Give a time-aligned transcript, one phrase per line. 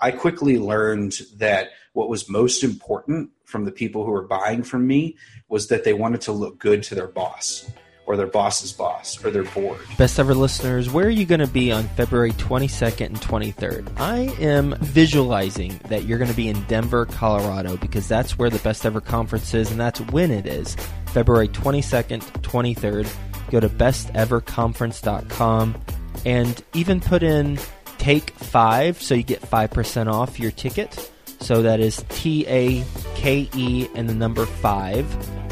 [0.00, 4.86] I quickly learned that what was most important from the people who were buying from
[4.86, 5.16] me
[5.48, 7.70] was that they wanted to look good to their boss
[8.06, 9.80] or their boss's boss or their board.
[9.98, 13.98] Best ever listeners, where are you going to be on February 22nd and 23rd?
[13.98, 18.58] I am visualizing that you're going to be in Denver, Colorado, because that's where the
[18.60, 20.76] best ever conference is, and that's when it is.
[21.06, 23.12] February 22nd, 23rd.
[23.50, 25.82] Go to besteverconference.com
[26.24, 27.58] and even put in
[28.06, 31.10] take five so you get 5% off your ticket.
[31.40, 32.84] So that is T A
[33.16, 35.04] K E and the number five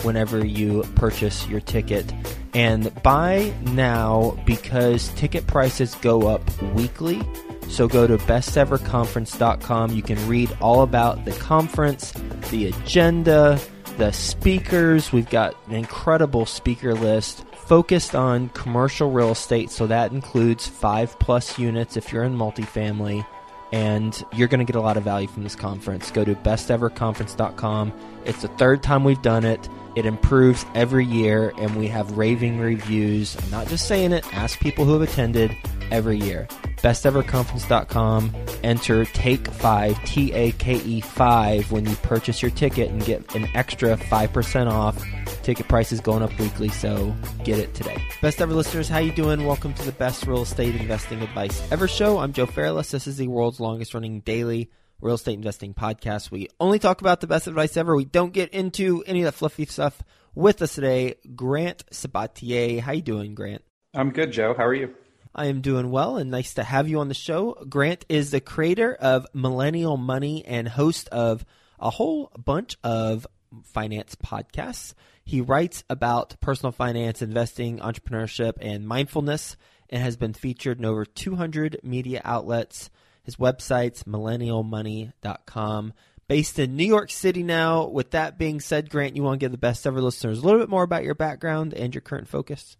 [0.05, 2.15] whenever you purchase your ticket.
[2.55, 7.21] And buy now because ticket prices go up weekly.
[7.67, 9.91] So go to besteverconference.com.
[9.91, 12.13] You can read all about the conference,
[12.53, 13.59] the agenda,
[13.97, 15.13] the speakers.
[15.13, 19.71] We've got an incredible speaker list focused on commercial real estate.
[19.71, 23.27] So that includes five plus units if you're in multifamily
[23.73, 26.11] and you're going to get a lot of value from this conference.
[26.13, 27.93] Go to besteverconference.com.
[28.25, 29.69] It's the third time we've done it.
[29.97, 33.37] It improves every year, and we have raving reviews.
[33.37, 35.57] I'm not just saying it, ask people who have attended
[35.91, 36.47] every year.
[36.85, 38.31] Besteverconference.com.
[38.63, 43.35] Enter Take 5, T A K E 5, when you purchase your ticket and get
[43.35, 45.03] an extra 5% off.
[45.43, 47.97] Ticket prices going up weekly, so get it today.
[48.21, 49.47] Best ever listeners, how you doing?
[49.47, 52.19] Welcome to the best real estate investing advice ever show.
[52.19, 52.91] I'm Joe Fairless.
[52.91, 56.31] This is the world's longest running daily real estate investing podcast.
[56.31, 57.97] We only talk about the best advice ever.
[57.97, 60.03] We don't get into any of that fluffy stuff.
[60.35, 62.81] With us today, Grant Sabatier.
[62.81, 63.63] How you doing, Grant?
[63.95, 64.53] I'm good, Joe.
[64.55, 64.95] How are you?
[65.35, 67.55] I am doing well and nice to have you on the show.
[67.69, 71.45] Grant is the creator of Millennial Money and host of
[71.81, 73.27] a whole bunch of
[73.65, 74.95] finance podcasts.
[75.25, 79.57] He writes about personal finance, investing, entrepreneurship, and mindfulness
[79.91, 82.91] and has been featured in over 200 media outlets.
[83.25, 85.93] His website's millennialmoney.com.
[86.27, 87.87] Based in New York City now.
[87.87, 90.61] With that being said, Grant, you want to give the best ever listeners a little
[90.61, 92.77] bit more about your background and your current focus?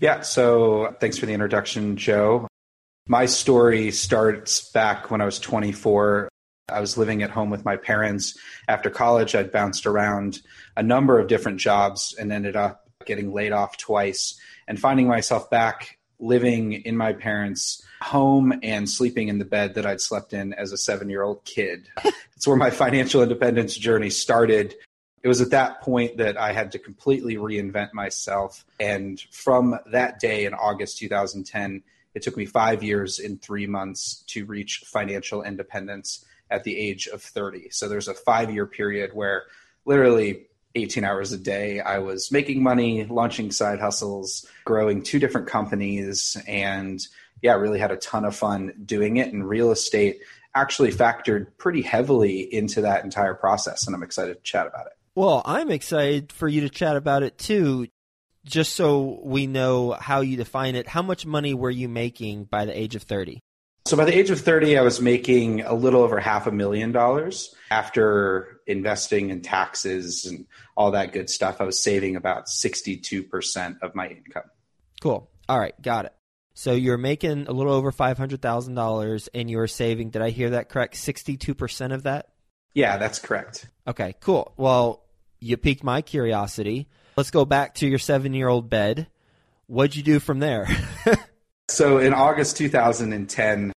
[0.00, 2.48] Yeah, so thanks for the introduction, Joe.
[3.06, 6.28] My story starts back when I was 24.
[6.68, 8.36] I was living at home with my parents.
[8.66, 10.40] After college, I'd bounced around
[10.76, 15.50] a number of different jobs and ended up getting laid off twice and finding myself
[15.50, 20.54] back living in my parents' home and sleeping in the bed that I'd slept in
[20.54, 21.88] as a seven year old kid.
[22.36, 24.74] It's where my financial independence journey started.
[25.24, 28.62] It was at that point that I had to completely reinvent myself.
[28.78, 31.82] And from that day in August 2010,
[32.14, 37.06] it took me five years in three months to reach financial independence at the age
[37.06, 37.70] of 30.
[37.70, 39.44] So there's a five year period where
[39.86, 45.46] literally 18 hours a day I was making money, launching side hustles, growing two different
[45.46, 47.00] companies, and
[47.40, 49.32] yeah, really had a ton of fun doing it.
[49.32, 50.20] And real estate
[50.54, 53.86] actually factored pretty heavily into that entire process.
[53.86, 54.92] And I'm excited to chat about it.
[55.14, 57.86] Well, I'm excited for you to chat about it too.
[58.44, 62.66] Just so we know how you define it, how much money were you making by
[62.66, 63.40] the age of 30?
[63.86, 66.92] So by the age of 30, I was making a little over half a million
[66.92, 71.60] dollars after investing in taxes and all that good stuff.
[71.60, 74.44] I was saving about 62% of my income.
[75.00, 75.30] Cool.
[75.48, 75.80] All right.
[75.80, 76.14] Got it.
[76.54, 80.94] So you're making a little over $500,000 and you're saving, did I hear that correct?
[80.94, 82.28] 62% of that?
[82.74, 83.68] Yeah, that's correct.
[83.86, 84.52] Okay, cool.
[84.56, 85.03] Well,
[85.44, 86.88] you piqued my curiosity.
[87.16, 89.06] Let's go back to your seven year old bed.
[89.66, 90.66] What'd you do from there?
[91.68, 93.72] so in August 2010,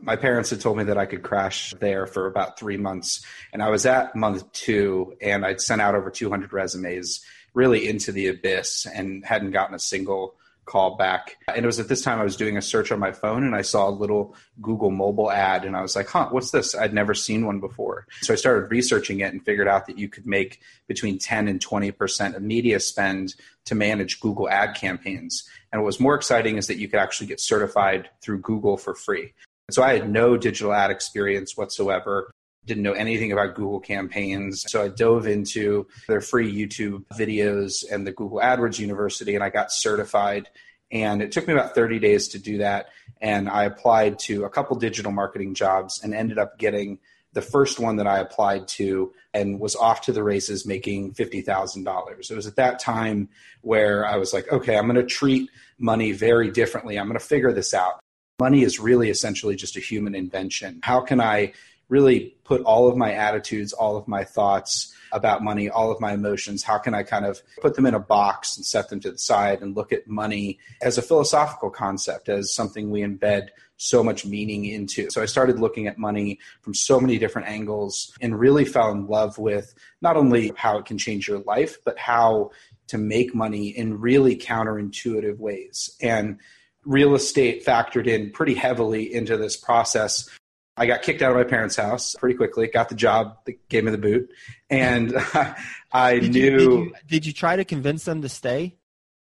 [0.00, 3.24] my parents had told me that I could crash there for about three months.
[3.52, 7.20] And I was at month two, and I'd sent out over 200 resumes
[7.54, 11.36] really into the abyss and hadn't gotten a single call back.
[11.48, 13.54] And it was at this time I was doing a search on my phone and
[13.54, 16.74] I saw a little Google mobile ad and I was like, huh, what's this?
[16.74, 18.06] I'd never seen one before.
[18.22, 21.64] So I started researching it and figured out that you could make between 10 and
[21.64, 23.34] 20% of media spend
[23.66, 25.48] to manage Google ad campaigns.
[25.72, 28.94] And what was more exciting is that you could actually get certified through Google for
[28.94, 29.32] free.
[29.70, 32.30] So I had no digital ad experience whatsoever.
[32.66, 34.64] Didn't know anything about Google campaigns.
[34.68, 39.50] So I dove into their free YouTube videos and the Google AdWords University, and I
[39.50, 40.48] got certified.
[40.90, 42.88] And it took me about 30 days to do that.
[43.20, 46.98] And I applied to a couple digital marketing jobs and ended up getting
[47.32, 52.30] the first one that I applied to and was off to the races making $50,000.
[52.30, 53.28] It was at that time
[53.62, 56.96] where I was like, okay, I'm going to treat money very differently.
[56.96, 58.00] I'm going to figure this out
[58.40, 60.80] money is really essentially just a human invention.
[60.82, 61.52] How can I
[61.88, 66.12] really put all of my attitudes, all of my thoughts about money, all of my
[66.12, 69.12] emotions, how can I kind of put them in a box and set them to
[69.12, 74.02] the side and look at money as a philosophical concept, as something we embed so
[74.02, 75.10] much meaning into.
[75.10, 79.06] So I started looking at money from so many different angles and really fell in
[79.06, 82.50] love with not only how it can change your life, but how
[82.88, 85.96] to make money in really counterintuitive ways.
[86.00, 86.38] And
[86.84, 90.28] real estate factored in pretty heavily into this process.
[90.76, 93.84] I got kicked out of my parents' house pretty quickly, got the job that gave
[93.84, 94.30] me the boot.
[94.68, 95.14] And
[95.92, 96.40] I did knew.
[96.40, 98.76] You, did, you, did you try to convince them to stay?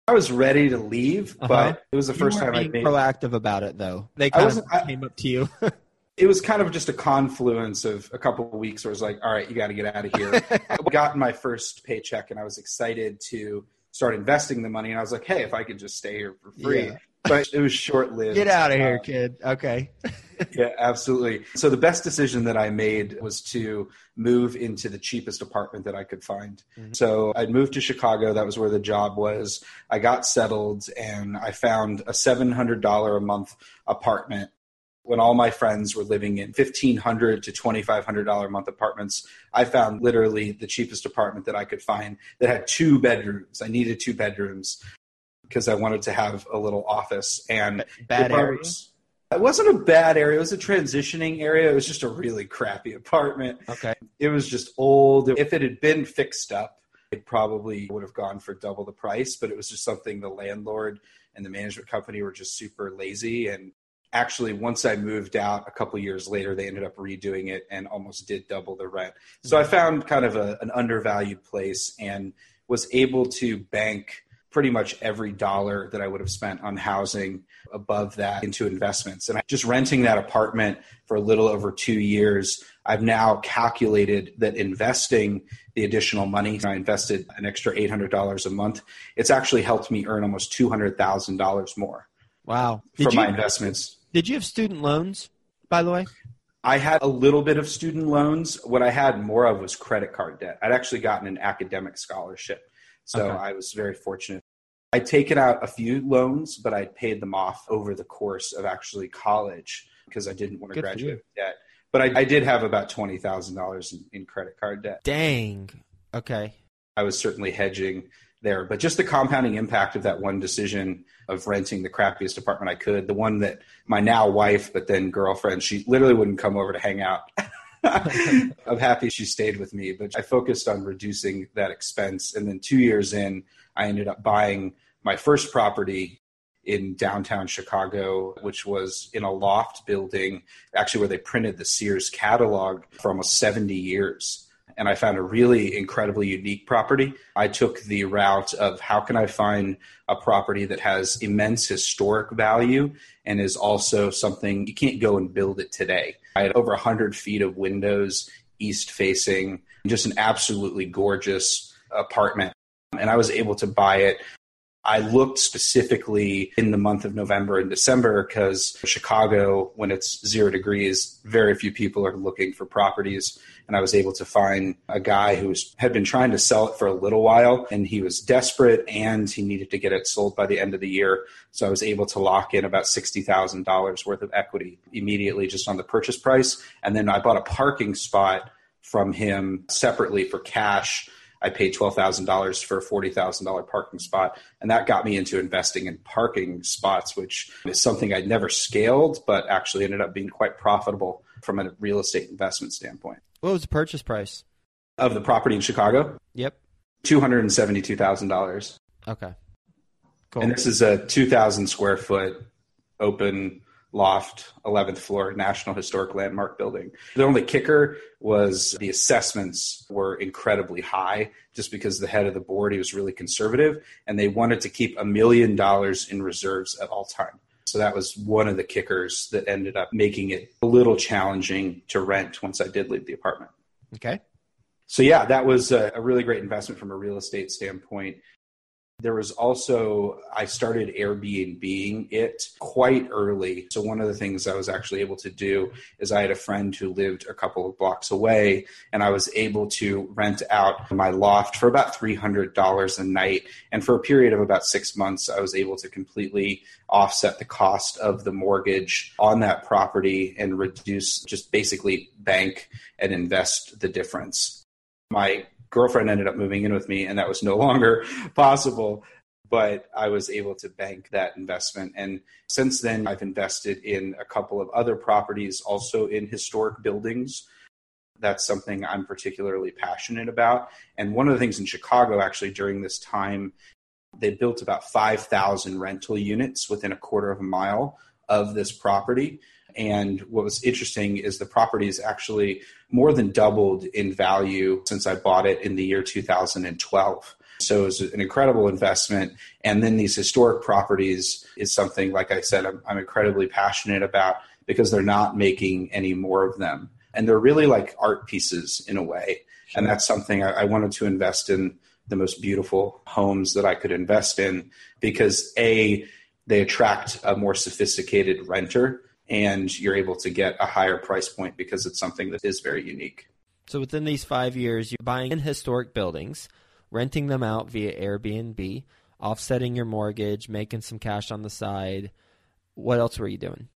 [0.07, 1.47] I was ready to leave, uh-huh.
[1.47, 4.09] but it was the first time I made proactive about it though.
[4.15, 5.49] They kind of came up to you.
[6.17, 9.01] it was kind of just a confluence of a couple of weeks where I was
[9.01, 10.41] like, all right, you got to get out of here.
[10.69, 14.89] I got my first paycheck and I was excited to start investing the money.
[14.89, 16.87] And I was like, hey, if I could just stay here for free.
[16.87, 16.97] Yeah.
[17.23, 18.35] But it was short lived.
[18.35, 19.35] Get out of here, uh, kid.
[19.43, 19.91] Okay.
[20.55, 21.45] yeah, absolutely.
[21.55, 25.95] So the best decision that I made was to move into the cheapest apartment that
[25.95, 26.63] I could find.
[26.77, 26.93] Mm-hmm.
[26.93, 28.33] So I'd moved to Chicago.
[28.33, 29.63] That was where the job was.
[29.89, 34.49] I got settled and I found a $700 a month apartment
[35.03, 40.01] when all my friends were living in 1,500 to $2,500 a month apartments, I found
[40.01, 43.61] literally the cheapest apartment that I could find that had two bedrooms.
[43.61, 44.81] I needed two bedrooms
[45.51, 48.59] because I wanted to have a little office and bad area.
[49.33, 50.37] It wasn't a bad area.
[50.37, 51.69] It was a transitioning area.
[51.69, 53.59] It was just a really crappy apartment.
[53.67, 53.93] Okay.
[54.17, 55.29] It was just old.
[55.29, 56.79] If it had been fixed up,
[57.11, 60.29] it probably would have gone for double the price, but it was just something the
[60.29, 61.01] landlord
[61.35, 63.71] and the management company were just super lazy and
[64.13, 67.87] actually once i moved out a couple years later they ended up redoing it and
[67.87, 69.71] almost did double the rent so i mm-hmm.
[69.71, 72.33] found kind of a, an undervalued place and
[72.67, 77.43] was able to bank pretty much every dollar that i would have spent on housing
[77.73, 82.63] above that into investments and just renting that apartment for a little over two years
[82.85, 85.41] i've now calculated that investing
[85.75, 88.81] the additional money i invested an extra $800 a month
[89.15, 92.07] it's actually helped me earn almost $200000 more
[92.45, 92.83] Wow.
[92.95, 93.97] Did for you, my investments.
[94.13, 95.29] Did you have student loans,
[95.69, 96.05] by the way?
[96.63, 98.55] I had a little bit of student loans.
[98.63, 100.59] What I had more of was credit card debt.
[100.61, 102.70] I'd actually gotten an academic scholarship.
[103.05, 103.37] So okay.
[103.37, 104.43] I was very fortunate.
[104.93, 108.65] I'd taken out a few loans, but I'd paid them off over the course of
[108.65, 111.55] actually college because I didn't want to Good graduate debt.
[111.93, 115.01] But I, I, did have about $20,000 in, in credit card debt.
[115.03, 115.69] Dang.
[116.13, 116.53] Okay.
[116.95, 118.03] I was certainly hedging
[118.41, 118.65] there.
[118.65, 122.75] But just the compounding impact of that one decision of renting the crappiest apartment I
[122.75, 126.73] could, the one that my now wife, but then girlfriend, she literally wouldn't come over
[126.73, 127.21] to hang out.
[127.83, 132.35] I'm happy she stayed with me, but I focused on reducing that expense.
[132.35, 133.43] And then two years in,
[133.75, 134.73] I ended up buying
[135.03, 136.21] my first property
[136.63, 140.43] in downtown Chicago, which was in a loft building,
[140.75, 144.47] actually where they printed the Sears catalog for almost 70 years
[144.77, 147.13] and I found a really incredibly unique property.
[147.35, 152.31] I took the route of how can I find a property that has immense historic
[152.31, 152.93] value
[153.25, 156.15] and is also something you can't go and build it today.
[156.35, 158.29] I had over 100 feet of windows,
[158.59, 162.53] east facing, just an absolutely gorgeous apartment.
[162.97, 164.21] And I was able to buy it
[164.83, 170.49] I looked specifically in the month of November and December because Chicago, when it's zero
[170.49, 173.37] degrees, very few people are looking for properties.
[173.71, 176.67] And I was able to find a guy who was, had been trying to sell
[176.67, 180.07] it for a little while and he was desperate and he needed to get it
[180.07, 181.25] sold by the end of the year.
[181.51, 185.77] So I was able to lock in about $60,000 worth of equity immediately just on
[185.77, 186.61] the purchase price.
[186.83, 188.51] And then I bought a parking spot
[188.81, 191.09] from him separately for cash
[191.41, 194.37] I paid $12,000 for a $40,000 parking spot.
[194.59, 199.23] And that got me into investing in parking spots, which is something I'd never scaled,
[199.25, 203.19] but actually ended up being quite profitable from a real estate investment standpoint.
[203.41, 204.43] What was the purchase price?
[204.97, 206.17] Of the property in Chicago?
[206.35, 206.57] Yep.
[207.03, 208.77] $272,000.
[209.07, 209.33] Okay.
[210.31, 210.43] Cool.
[210.43, 212.45] And this is a 2,000 square foot
[212.99, 213.61] open
[213.93, 216.91] loft, 11th floor, National Historic Landmark building.
[217.15, 222.39] The only kicker was the assessments were incredibly high just because the head of the
[222.39, 226.79] board, he was really conservative and they wanted to keep a million dollars in reserves
[226.79, 227.39] at all time.
[227.65, 231.81] So that was one of the kickers that ended up making it a little challenging
[231.89, 233.51] to rent once I did leave the apartment.
[233.95, 234.19] Okay.
[234.87, 238.17] So yeah, that was a, a really great investment from a real estate standpoint.
[239.01, 243.67] There was also, I started Airbnb it quite early.
[243.71, 246.35] So, one of the things I was actually able to do is I had a
[246.35, 250.91] friend who lived a couple of blocks away, and I was able to rent out
[250.91, 253.43] my loft for about $300 a night.
[253.71, 257.45] And for a period of about six months, I was able to completely offset the
[257.45, 263.89] cost of the mortgage on that property and reduce just basically bank and invest the
[263.89, 264.63] difference.
[265.09, 269.03] My girlfriend ended up moving in with me, and that was no longer possible.
[269.49, 271.91] but I was able to bank that investment.
[271.97, 277.45] And since then, I've invested in a couple of other properties, also in historic buildings.
[278.19, 280.69] That's something I'm particularly passionate about.
[280.97, 283.51] And one of the things in Chicago, actually, during this time,
[284.17, 287.97] they built about 5,000 rental units within a quarter of a mile
[288.29, 289.41] of this property.
[289.75, 295.07] And what was interesting is the property is actually more than doubled in value since
[295.07, 297.35] I bought it in the year 2012.
[297.59, 299.33] So it was an incredible investment.
[299.63, 304.37] And then these historic properties is something, like I said, I'm, I'm incredibly passionate about
[304.65, 306.89] because they're not making any more of them.
[307.13, 309.41] And they're really like art pieces in a way.
[309.75, 313.75] And that's something I, I wanted to invest in the most beautiful homes that I
[313.75, 316.05] could invest in because A,
[316.47, 319.01] they attract a more sophisticated renter
[319.31, 322.85] and you're able to get a higher price point because it's something that is very
[322.85, 323.27] unique.
[323.67, 326.49] So within these five years, you're buying in historic buildings
[326.91, 328.83] renting them out via Airbnb,
[329.19, 332.11] offsetting your mortgage, making some cash on the side.
[332.75, 333.69] What else were you doing?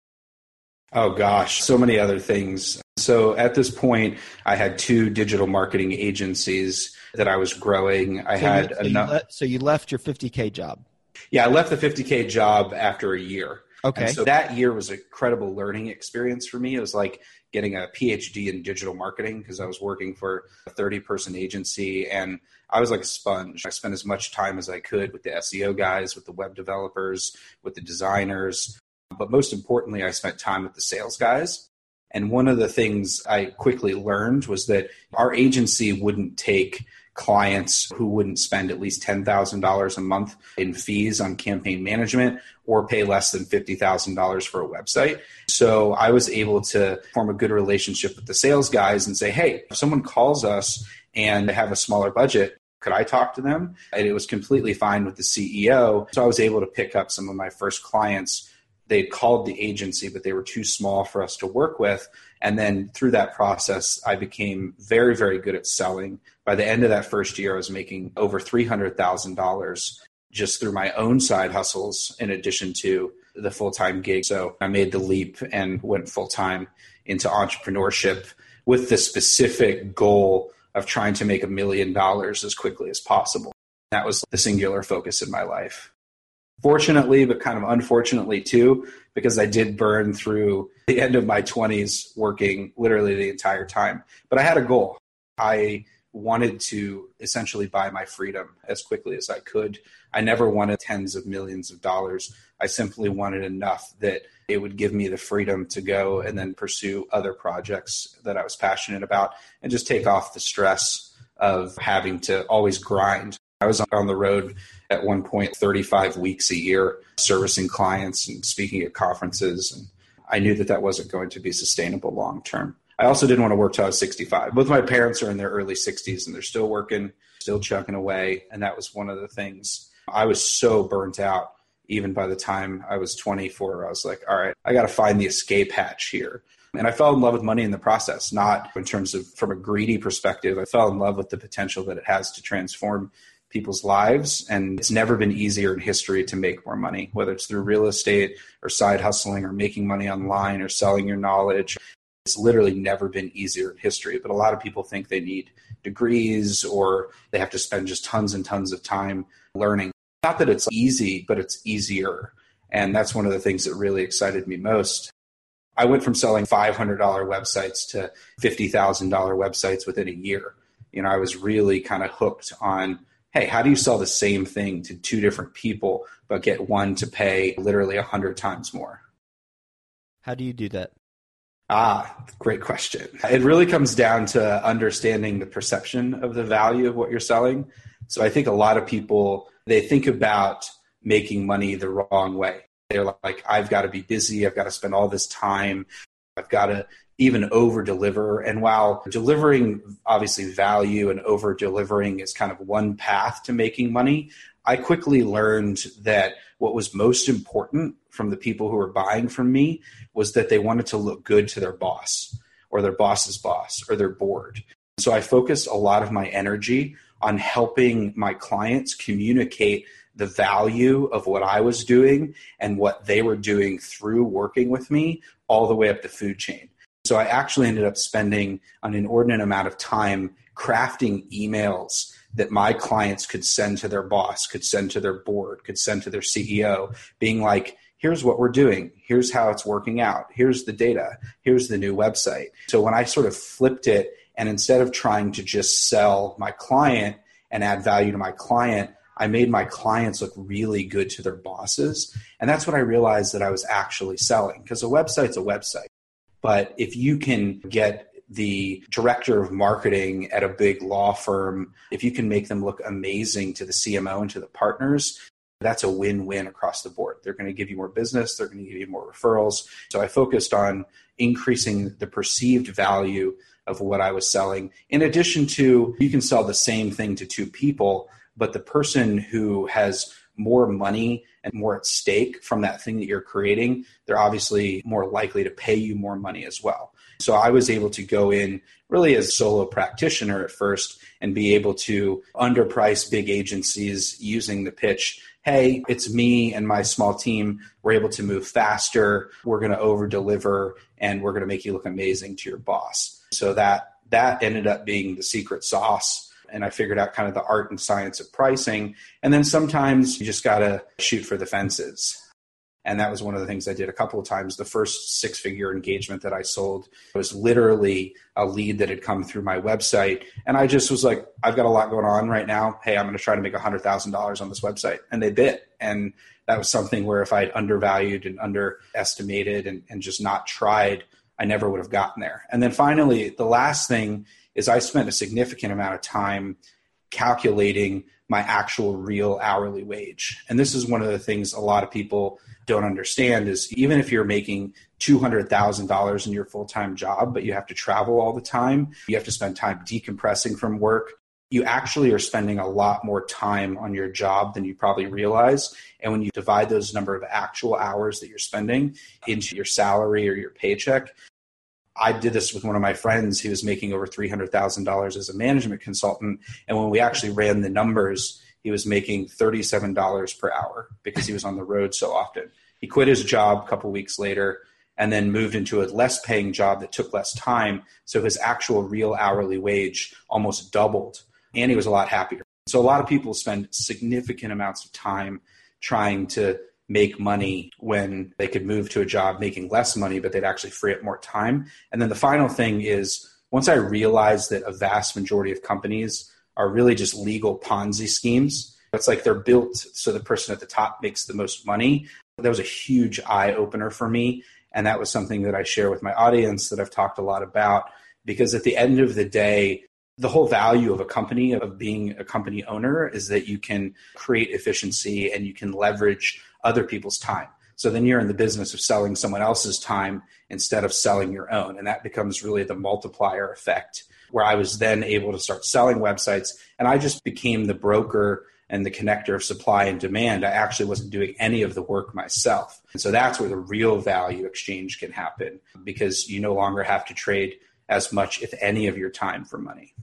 [0.92, 2.82] Oh gosh, so many other things.
[2.98, 8.26] So at this point, I had two digital marketing agencies that I was growing.
[8.26, 9.08] I so had you, so enough.
[9.08, 10.84] You le- so you left your 50K job?
[11.30, 13.63] Yeah, I left the 50K job after a year.
[13.84, 14.06] Okay.
[14.06, 16.74] And so that year was a incredible learning experience for me.
[16.74, 17.20] It was like
[17.52, 22.08] getting a PhD in digital marketing because I was working for a 30 person agency
[22.08, 23.64] and I was like a sponge.
[23.66, 26.56] I spent as much time as I could with the SEO guys, with the web
[26.56, 28.80] developers, with the designers.
[29.16, 31.68] But most importantly, I spent time with the sales guys.
[32.10, 37.90] And one of the things I quickly learned was that our agency wouldn't take clients
[37.94, 43.04] who wouldn't spend at least $10,000 a month in fees on campaign management or pay
[43.04, 45.20] less than $50,000 for a website.
[45.48, 49.30] So I was able to form a good relationship with the sales guys and say,
[49.30, 53.40] hey, if someone calls us and they have a smaller budget, could I talk to
[53.40, 53.76] them?
[53.92, 56.06] And it was completely fine with the CEO.
[56.12, 58.50] So I was able to pick up some of my first clients.
[58.88, 62.06] They called the agency, but they were too small for us to work with.
[62.42, 66.20] And then through that process, I became very, very good at selling.
[66.44, 70.92] By the end of that first year, I was making over $300,000 just through my
[70.92, 74.24] own side hustles in addition to the full time gig.
[74.24, 76.68] So I made the leap and went full time
[77.06, 78.32] into entrepreneurship
[78.66, 83.52] with the specific goal of trying to make a million dollars as quickly as possible.
[83.90, 85.92] That was the singular focus in my life
[86.64, 91.42] fortunately, but kind of unfortunately too, because I did burn through the end of my
[91.42, 94.02] 20s working literally the entire time.
[94.30, 94.98] But I had a goal.
[95.36, 95.84] I
[96.14, 99.80] wanted to essentially buy my freedom as quickly as I could.
[100.12, 102.32] I never wanted tens of millions of dollars.
[102.60, 106.54] I simply wanted enough that it would give me the freedom to go and then
[106.54, 111.76] pursue other projects that I was passionate about and just take off the stress of
[111.78, 113.36] having to always grind.
[113.60, 114.54] I was on the road
[114.90, 119.72] at one point 35 weeks a year servicing clients and speaking at conferences.
[119.72, 119.88] And
[120.28, 122.76] I knew that that wasn't going to be sustainable long term.
[122.98, 124.54] I also didn't want to work till I was 65.
[124.54, 128.44] Both my parents are in their early 60s and they're still working, still chucking away.
[128.52, 129.90] And that was one of the things.
[130.08, 131.52] I was so burnt out
[131.88, 133.86] even by the time I was 24.
[133.86, 136.42] I was like, all right, I got to find the escape hatch here.
[136.76, 139.50] And I fell in love with money in the process, not in terms of from
[139.52, 140.58] a greedy perspective.
[140.58, 143.12] I fell in love with the potential that it has to transform
[143.50, 144.44] people's lives.
[144.50, 147.86] And it's never been easier in history to make more money, whether it's through real
[147.86, 151.76] estate or side hustling or making money online or selling your knowledge.
[152.26, 154.18] It's literally never been easier in history.
[154.18, 155.50] But a lot of people think they need
[155.82, 159.92] degrees or they have to spend just tons and tons of time learning.
[160.22, 162.32] Not that it's easy, but it's easier.
[162.70, 165.10] And that's one of the things that really excited me most.
[165.76, 170.54] I went from selling $500 websites to $50,000 websites within a year.
[170.92, 173.00] You know, I was really kind of hooked on
[173.32, 176.94] hey, how do you sell the same thing to two different people, but get one
[176.94, 179.00] to pay literally a hundred times more?
[180.22, 180.92] How do you do that?
[181.70, 183.08] Ah, great question.
[183.30, 187.70] It really comes down to understanding the perception of the value of what you're selling.
[188.06, 190.68] So I think a lot of people they think about
[191.02, 192.60] making money the wrong way.
[192.90, 195.86] They're like, I've got to be busy, I've got to spend all this time,
[196.36, 196.86] I've got to
[197.18, 198.40] even over deliver.
[198.40, 203.92] And while delivering obviously value and over delivering is kind of one path to making
[203.92, 204.30] money,
[204.64, 209.52] I quickly learned that what was most important from the people who were buying from
[209.52, 209.82] me
[210.14, 212.38] was that they wanted to look good to their boss
[212.70, 214.62] or their boss's boss or their board.
[214.98, 221.06] So I focused a lot of my energy on helping my clients communicate the value
[221.06, 225.66] of what I was doing and what they were doing through working with me all
[225.66, 226.70] the way up the food chain.
[227.04, 232.72] So I actually ended up spending an inordinate amount of time crafting emails that my
[232.72, 236.22] clients could send to their boss, could send to their board, could send to their
[236.22, 241.18] CEO, being like, here's what we're doing, here's how it's working out, here's the data,
[241.42, 242.48] here's the new website.
[242.68, 246.50] So when I sort of flipped it, and instead of trying to just sell my
[246.50, 247.16] client
[247.50, 251.36] and add value to my client, I made my clients look really good to their
[251.36, 252.16] bosses.
[252.40, 255.86] And that's when I realized that I was actually selling because a website's a website.
[256.44, 262.04] But if you can get the director of marketing at a big law firm, if
[262.04, 265.18] you can make them look amazing to the CMO and to the partners,
[265.62, 267.16] that's a win win across the board.
[267.24, 269.66] They're going to give you more business, they're going to give you more referrals.
[269.90, 270.84] So I focused on
[271.16, 273.34] increasing the perceived value
[273.66, 274.70] of what I was selling.
[274.90, 279.16] In addition to, you can sell the same thing to two people, but the person
[279.16, 284.18] who has more money and more at stake from that thing that you're creating, they're
[284.18, 286.92] obviously more likely to pay you more money as well.
[287.20, 291.34] So I was able to go in really as a solo practitioner at first and
[291.34, 297.14] be able to underprice big agencies using the pitch hey, it's me and my small
[297.14, 297.60] team.
[297.82, 299.30] We're able to move faster.
[299.44, 302.58] We're going to over deliver and we're going to make you look amazing to your
[302.58, 303.22] boss.
[303.32, 307.34] So that that ended up being the secret sauce and I figured out kind of
[307.34, 308.94] the art and science of pricing.
[309.22, 312.20] And then sometimes you just got to shoot for the fences.
[312.84, 314.56] And that was one of the things I did a couple of times.
[314.56, 319.24] The first six figure engagement that I sold was literally a lead that had come
[319.24, 320.24] through my website.
[320.44, 322.78] And I just was like, I've got a lot going on right now.
[322.84, 324.98] Hey, I'm going to try to make $100,000 on this website.
[325.10, 325.66] And they bit.
[325.80, 326.12] And
[326.46, 331.04] that was something where if I had undervalued and underestimated and, and just not tried,
[331.38, 332.44] I never would have gotten there.
[332.50, 336.56] And then finally, the last thing is I spent a significant amount of time
[337.10, 340.42] calculating my actual real hourly wage.
[340.48, 344.00] And this is one of the things a lot of people don't understand is even
[344.00, 348.40] if you're making $200,000 in your full-time job but you have to travel all the
[348.40, 351.12] time, you have to spend time decompressing from work,
[351.50, 355.74] you actually are spending a lot more time on your job than you probably realize.
[356.00, 358.96] And when you divide those number of actual hours that you're spending
[359.26, 361.14] into your salary or your paycheck,
[361.96, 363.40] I did this with one of my friends.
[363.40, 366.40] He was making over $300,000 as a management consultant.
[366.66, 371.32] And when we actually ran the numbers, he was making $37 per hour because he
[371.32, 372.50] was on the road so often.
[372.80, 374.60] He quit his job a couple weeks later
[374.96, 377.82] and then moved into a less paying job that took less time.
[378.04, 381.22] So his actual real hourly wage almost doubled.
[381.54, 382.42] And he was a lot happier.
[382.66, 385.40] So a lot of people spend significant amounts of time
[385.80, 390.32] trying to make money when they could move to a job making less money, but
[390.32, 391.66] they'd actually free up more time.
[391.92, 396.30] And then the final thing is once I realized that a vast majority of companies
[396.56, 400.66] are really just legal Ponzi schemes, it's like they're built so the person at the
[400.66, 402.06] top makes the most money.
[402.38, 404.44] That was a huge eye opener for me.
[404.72, 407.42] And that was something that I share with my audience that I've talked a lot
[407.42, 407.90] about
[408.24, 409.84] because at the end of the day,
[410.18, 413.94] the whole value of a company, of being a company owner, is that you can
[414.14, 417.48] create efficiency and you can leverage other people's time.
[417.76, 421.52] So then you're in the business of selling someone else's time instead of selling your
[421.52, 421.76] own.
[421.76, 425.98] And that becomes really the multiplier effect where I was then able to start selling
[425.98, 430.44] websites and I just became the broker and the connector of supply and demand.
[430.44, 432.80] I actually wasn't doing any of the work myself.
[432.92, 437.04] And so that's where the real value exchange can happen because you no longer have
[437.06, 437.56] to trade
[437.88, 439.94] as much, if any, of your time for money.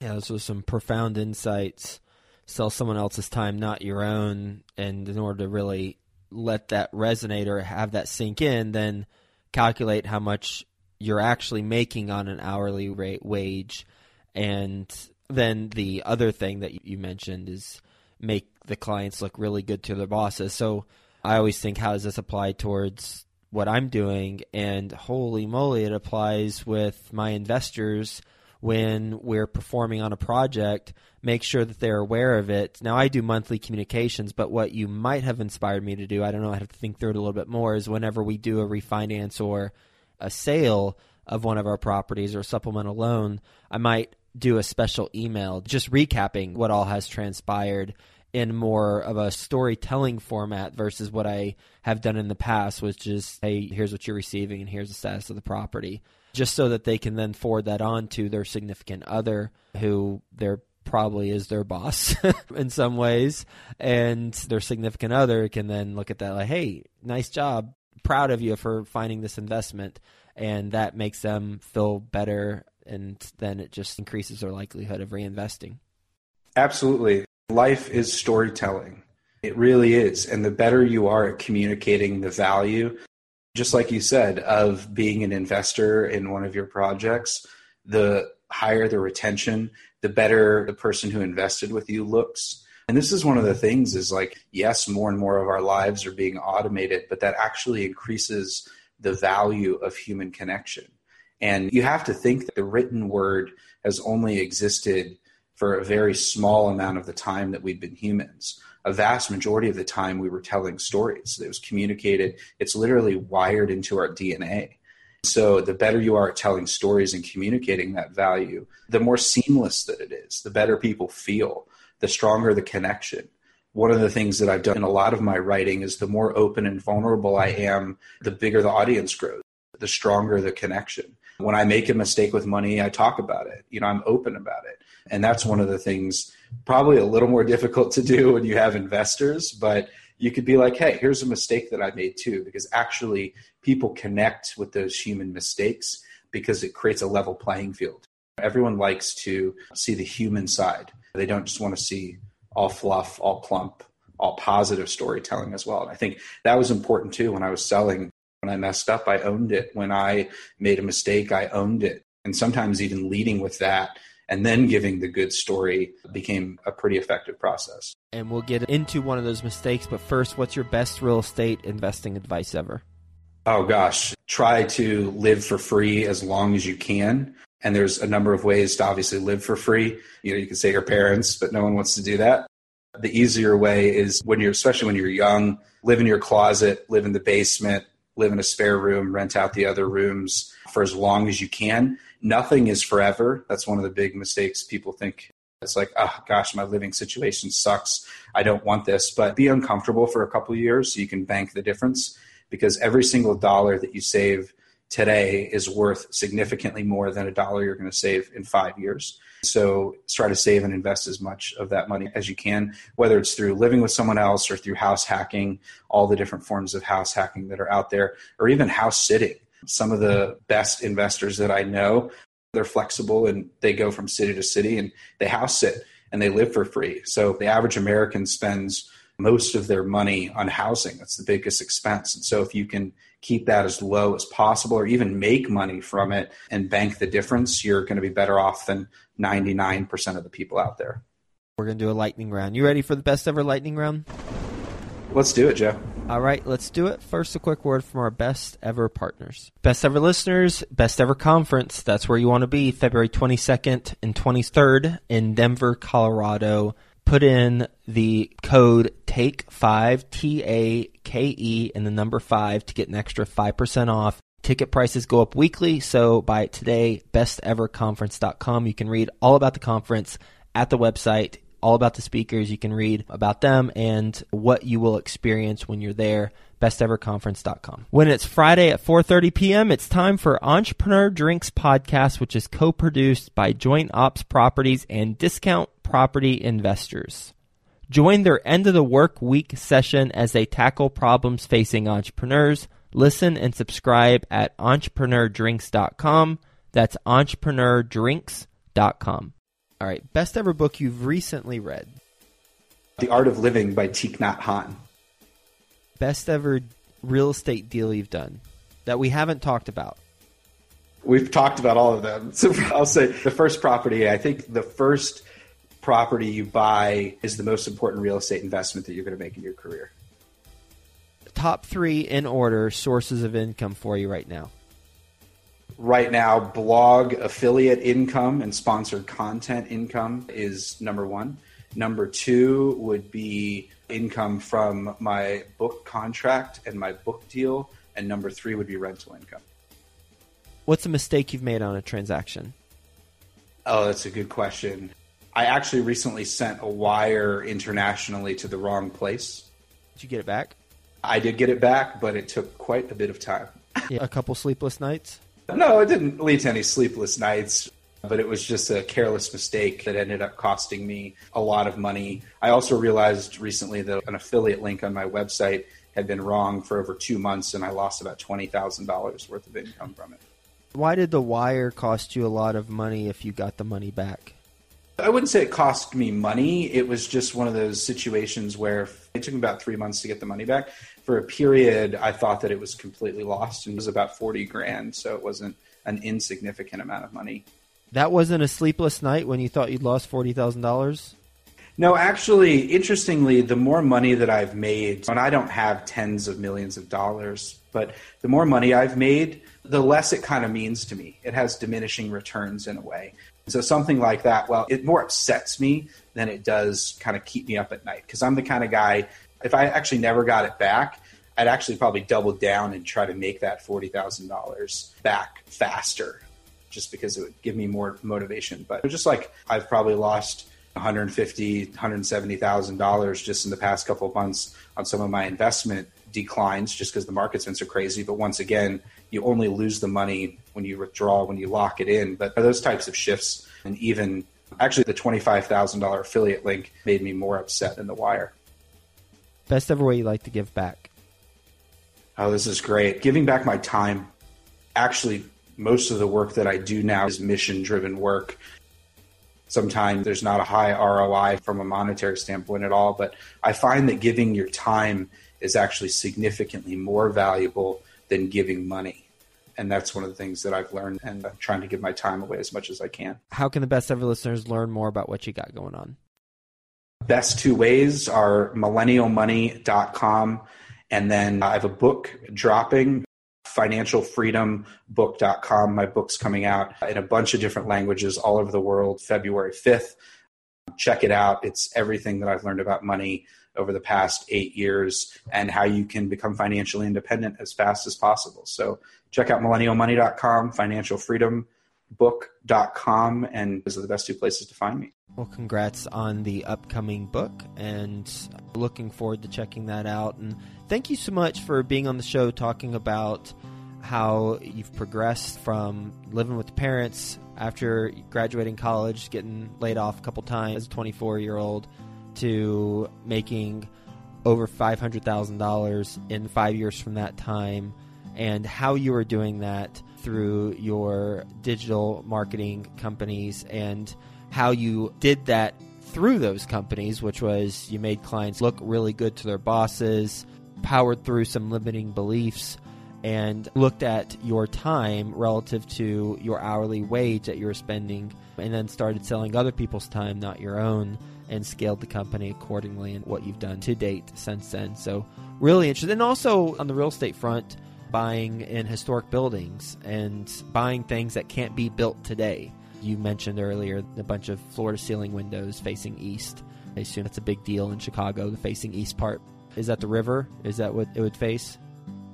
[0.00, 2.00] Yeah, those were some profound insights
[2.48, 4.64] sell someone else's time, not your own.
[4.76, 5.98] And in order to really
[6.30, 9.06] let that resonate or have that sink in, then
[9.52, 10.64] calculate how much
[10.98, 13.86] you're actually making on an hourly rate wage.
[14.34, 14.92] And
[15.28, 17.80] then the other thing that you mentioned is
[18.18, 20.52] make the clients look really good to their bosses.
[20.54, 20.86] So
[21.22, 24.40] I always think, how does this apply towards what I'm doing?
[24.54, 28.22] And holy moly, it applies with my investors
[28.60, 30.92] when we're performing on a project,
[31.28, 32.78] make sure that they're aware of it.
[32.80, 36.30] Now, I do monthly communications, but what you might have inspired me to do, I
[36.30, 38.38] don't know, I have to think through it a little bit more, is whenever we
[38.38, 39.74] do a refinance or
[40.18, 45.10] a sale of one of our properties or supplemental loan, I might do a special
[45.14, 47.92] email just recapping what all has transpired
[48.32, 53.06] in more of a storytelling format versus what I have done in the past, which
[53.06, 56.00] is, hey, here's what you're receiving and here's the status of the property
[56.32, 60.62] just so that they can then forward that on to their significant other who they're
[60.88, 62.14] probably is their boss
[62.56, 63.44] in some ways
[63.78, 67.74] and their significant other can then look at that like hey nice job.
[68.02, 70.00] Proud of you for finding this investment.
[70.34, 75.76] And that makes them feel better and then it just increases their likelihood of reinvesting.
[76.56, 77.24] Absolutely.
[77.50, 79.02] Life is storytelling.
[79.42, 80.26] It really is.
[80.26, 82.98] And the better you are at communicating the value
[83.58, 87.44] just like you said, of being an investor in one of your projects,
[87.84, 89.70] the higher the retention,
[90.00, 92.64] the better the person who invested with you looks.
[92.88, 95.60] And this is one of the things is like, yes, more and more of our
[95.60, 98.66] lives are being automated, but that actually increases
[98.98, 100.84] the value of human connection.
[101.40, 103.52] And you have to think that the written word
[103.84, 105.18] has only existed
[105.54, 108.60] for a very small amount of the time that we've been humans.
[108.84, 111.40] A vast majority of the time we were telling stories.
[111.42, 112.38] It was communicated.
[112.58, 114.77] It's literally wired into our DNA.
[115.28, 119.84] So the better you are at telling stories and communicating that value, the more seamless
[119.84, 121.66] that it is, the better people feel,
[122.00, 123.28] the stronger the connection.
[123.72, 126.06] One of the things that I've done in a lot of my writing is the
[126.06, 129.42] more open and vulnerable I am, the bigger the audience grows,
[129.78, 131.16] the stronger the connection.
[131.38, 133.64] When I make a mistake with money, I talk about it.
[133.70, 134.82] You know, I'm open about it.
[135.10, 138.56] And that's one of the things probably a little more difficult to do when you
[138.56, 139.88] have investors, but
[140.18, 143.90] you could be like, hey, here's a mistake that I made too, because actually people
[143.90, 148.06] connect with those human mistakes because it creates a level playing field.
[148.40, 150.92] Everyone likes to see the human side.
[151.14, 152.18] They don't just want to see
[152.54, 153.82] all fluff, all plump,
[154.18, 155.82] all positive storytelling as well.
[155.82, 159.08] And I think that was important too when I was selling when I messed up,
[159.08, 159.70] I owned it.
[159.74, 160.28] When I
[160.58, 162.04] made a mistake, I owned it.
[162.24, 166.98] And sometimes even leading with that and then giving the good story became a pretty
[166.98, 167.94] effective process.
[168.12, 171.60] And we'll get into one of those mistakes, but first, what's your best real estate
[171.64, 172.82] investing advice ever?
[173.46, 177.34] Oh gosh, try to live for free as long as you can.
[177.62, 179.98] And there's a number of ways to obviously live for free.
[180.22, 182.46] You know, you can say your parents, but no one wants to do that.
[182.98, 187.04] The easier way is when you're, especially when you're young, live in your closet, live
[187.04, 187.84] in the basement,
[188.16, 191.48] live in a spare room, rent out the other rooms for as long as you
[191.48, 191.98] can.
[192.22, 193.44] Nothing is forever.
[193.48, 195.32] That's one of the big mistakes people think.
[195.62, 198.06] It's like, oh gosh, my living situation sucks.
[198.34, 199.10] I don't want this.
[199.10, 202.16] But be uncomfortable for a couple years so you can bank the difference
[202.50, 204.54] because every single dollar that you save
[204.88, 209.18] today is worth significantly more than a dollar you're going to save in five years.
[209.42, 213.18] So try to save and invest as much of that money as you can, whether
[213.18, 216.82] it's through living with someone else or through house hacking, all the different forms of
[216.82, 219.36] house hacking that are out there, or even house sitting.
[219.66, 222.10] Some of the best investors that I know,
[222.52, 226.28] they're flexible and they go from city to city and they house sit and they
[226.28, 227.02] live for free.
[227.04, 230.96] So the average American spends most of their money on housing.
[230.96, 232.14] That's the biggest expense.
[232.14, 235.80] And so if you can keep that as low as possible or even make money
[235.80, 238.88] from it and bank the difference, you're going to be better off than
[239.20, 241.02] 99% of the people out there.
[241.56, 242.54] We're going to do a lightning round.
[242.54, 244.04] You ready for the best ever lightning round?
[245.12, 245.80] Let's do it, Joe.
[246.08, 247.02] All right, let's do it.
[247.02, 249.52] First, a quick word from our best ever partners.
[249.60, 251.82] Best ever listeners, best ever conference.
[251.82, 256.74] That's where you want to be February 22nd and 23rd in Denver, Colorado
[257.08, 262.88] put in the code TAKE5, T A K E, and the number 5 to get
[262.88, 264.20] an extra 5% off.
[264.42, 268.66] Ticket prices go up weekly, so buy it today, besteverconference.com.
[268.66, 270.18] You can read all about the conference
[270.54, 272.50] at the website, all about the speakers.
[272.50, 277.86] You can read about them and what you will experience when you're there besteverconference.com.
[277.90, 283.34] When it's Friday at 4:30 p.m., it's time for Entrepreneur Drinks podcast, which is co-produced
[283.34, 287.32] by Joint Ops Properties and Discount property investors.
[287.90, 292.68] Join their end of the work week session as they tackle problems facing entrepreneurs.
[292.92, 296.38] Listen and subscribe at entrepreneurdrinks.com.
[296.72, 299.32] That's entrepreneurdrinks.com.
[299.80, 301.86] All right, best ever book you've recently read.
[302.98, 304.74] The Art of Living by Thich Nhat Hanh.
[306.00, 306.60] Best ever
[307.02, 308.40] real estate deal you've done
[308.86, 309.96] that we haven't talked about.
[311.04, 312.32] We've talked about all of them.
[312.34, 315.22] So I'll say the first property, I think the first
[315.80, 319.36] property you buy is the most important real estate investment that you're going to make
[319.36, 319.92] in your career.
[321.34, 324.50] Top three in order sources of income for you right now.
[325.78, 331.38] Right now, blog affiliate income and sponsored content income is number one.
[331.76, 337.70] Number two would be income from my book contract and my book deal.
[337.94, 339.40] And number three would be rental income.
[340.64, 342.54] What's a mistake you've made on a transaction?
[343.64, 344.90] Oh, that's a good question.
[345.32, 349.48] I actually recently sent a wire internationally to the wrong place.
[349.94, 350.56] Did you get it back?
[351.04, 353.46] I did get it back, but it took quite a bit of time.
[353.88, 355.20] yeah, a couple sleepless nights?
[355.54, 357.70] No, it didn't lead to any sleepless nights,
[358.02, 361.78] but it was just a careless mistake that ended up costing me a lot of
[361.78, 362.22] money.
[362.42, 366.78] I also realized recently that an affiliate link on my website had been wrong for
[366.78, 370.20] over two months, and I lost about $20,000 worth of income from it.
[370.74, 373.90] Why did the wire cost you a lot of money if you got the money
[373.90, 374.34] back?
[374.98, 376.72] I wouldn't say it cost me money.
[376.72, 380.08] It was just one of those situations where it took me about three months to
[380.08, 380.70] get the money back.
[381.08, 384.44] For a period, I thought that it was completely lost and it was about 40
[384.44, 384.94] grand.
[384.94, 387.46] So it wasn't an insignificant amount of money.
[387.92, 391.14] That wasn't a sleepless night when you thought you'd lost $40,000?
[391.78, 396.40] No, actually, interestingly, the more money that I've made, and I don't have tens of
[396.40, 400.84] millions of dollars, but the more money I've made, the less it kind of means
[400.86, 401.20] to me.
[401.22, 403.14] It has diminishing returns in a way.
[403.46, 407.48] So something like that, well, it more upsets me than it does kind of keep
[407.48, 409.08] me up at night because I'm the kind of guy,
[409.42, 411.00] if I actually never got it back,
[411.36, 416.20] I'd actually probably double down and try to make that $40,000 back faster
[416.70, 418.64] just because it would give me more motivation.
[418.68, 424.14] But just like I've probably lost 150, 170,000 dollars just in the past couple of
[424.14, 428.02] months on some of my investment declines just because the market's been so crazy.
[428.02, 431.88] But once again, you only lose the money when you withdraw, when you lock it
[431.88, 432.16] in.
[432.16, 434.24] But those types of shifts, and even
[434.60, 438.32] actually the $25,000 affiliate link made me more upset than the wire.
[439.48, 440.90] Best ever way you like to give back?
[442.18, 443.00] Oh, this is great.
[443.00, 444.08] Giving back my time.
[444.76, 445.24] Actually,
[445.56, 448.38] most of the work that I do now is mission driven work.
[449.48, 453.88] Sometimes there's not a high ROI from a monetary standpoint at all, but I find
[453.88, 459.08] that giving your time is actually significantly more valuable than giving money.
[459.56, 461.92] And that's one of the things that I've learned and I'm trying to give my
[461.92, 463.18] time away as much as I can.
[463.32, 465.96] How can the best ever listeners learn more about what you got going on?
[467.08, 470.40] Best two ways are millennialmoney.com.
[470.90, 473.06] And then I have a book dropping
[473.46, 475.74] financialfreedombook.com.
[475.74, 479.52] My book's coming out in a bunch of different languages all over the world February
[479.52, 479.94] 5th.
[480.76, 481.42] Check it out.
[481.44, 483.24] It's everything that I've learned about money
[483.56, 487.94] over the past eight years and how you can become financially independent as fast as
[487.94, 488.44] possible.
[488.44, 490.52] So check out millennialmoney.com,
[491.96, 494.92] financialfreedombook.com, and those are the best two places to find me.
[495.16, 498.10] Well, congrats on the upcoming book and
[498.54, 500.16] looking forward to checking that out.
[500.18, 500.36] And
[500.68, 503.32] thank you so much for being on the show talking about
[503.80, 510.22] how you've progressed from living with parents after graduating college, getting laid off a couple
[510.22, 511.66] times as a 24 year old,
[512.16, 513.68] to making
[514.24, 517.72] over $500,000 in five years from that time,
[518.14, 523.94] and how you are doing that through your digital marketing companies and
[524.30, 529.16] how you did that through those companies, which was you made clients look really good
[529.16, 530.26] to their bosses,
[530.62, 532.58] powered through some limiting beliefs,
[533.02, 538.52] and looked at your time relative to your hourly wage that you were spending, and
[538.52, 543.04] then started selling other people's time, not your own, and scaled the company accordingly and
[543.06, 544.74] what you've done to date since then.
[544.76, 545.06] So,
[545.40, 545.92] really interesting.
[545.92, 547.56] And also on the real estate front,
[547.90, 552.52] buying in historic buildings and buying things that can't be built today.
[552.82, 556.42] You mentioned earlier a bunch of floor to ceiling windows facing east.
[556.76, 559.20] I assume that's a big deal in Chicago, the facing east part.
[559.56, 560.28] Is that the river?
[560.44, 561.58] Is that what it would face?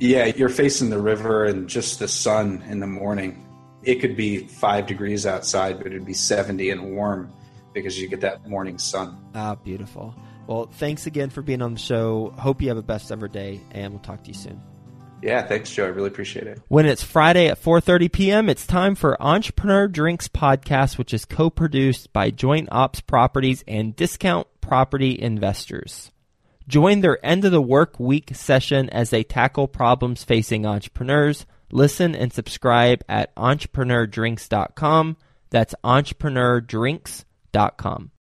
[0.01, 3.47] Yeah, you're facing the river and just the sun in the morning.
[3.83, 7.33] It could be five degrees outside, but it'd be 70 and warm
[7.75, 9.19] because you get that morning sun.
[9.35, 10.15] Ah, beautiful.
[10.47, 12.33] Well, thanks again for being on the show.
[12.39, 14.61] Hope you have a best ever day, and we'll talk to you soon.
[15.25, 15.87] Yeah, thanks, Joe.
[15.87, 16.61] I really appreciate it.
[16.69, 22.13] When it's Friday at 4:30 p.m., it's time for Entrepreneur Drinks podcast, which is co-produced
[22.13, 26.11] by Joint Ops Properties and Discount Property Investors.
[26.69, 31.47] Join their end of the work week session as they tackle problems facing entrepreneurs.
[31.73, 35.17] Listen and subscribe at entrepreneurdrinks.com.
[35.49, 38.11] That's entrepreneurdrinks.com.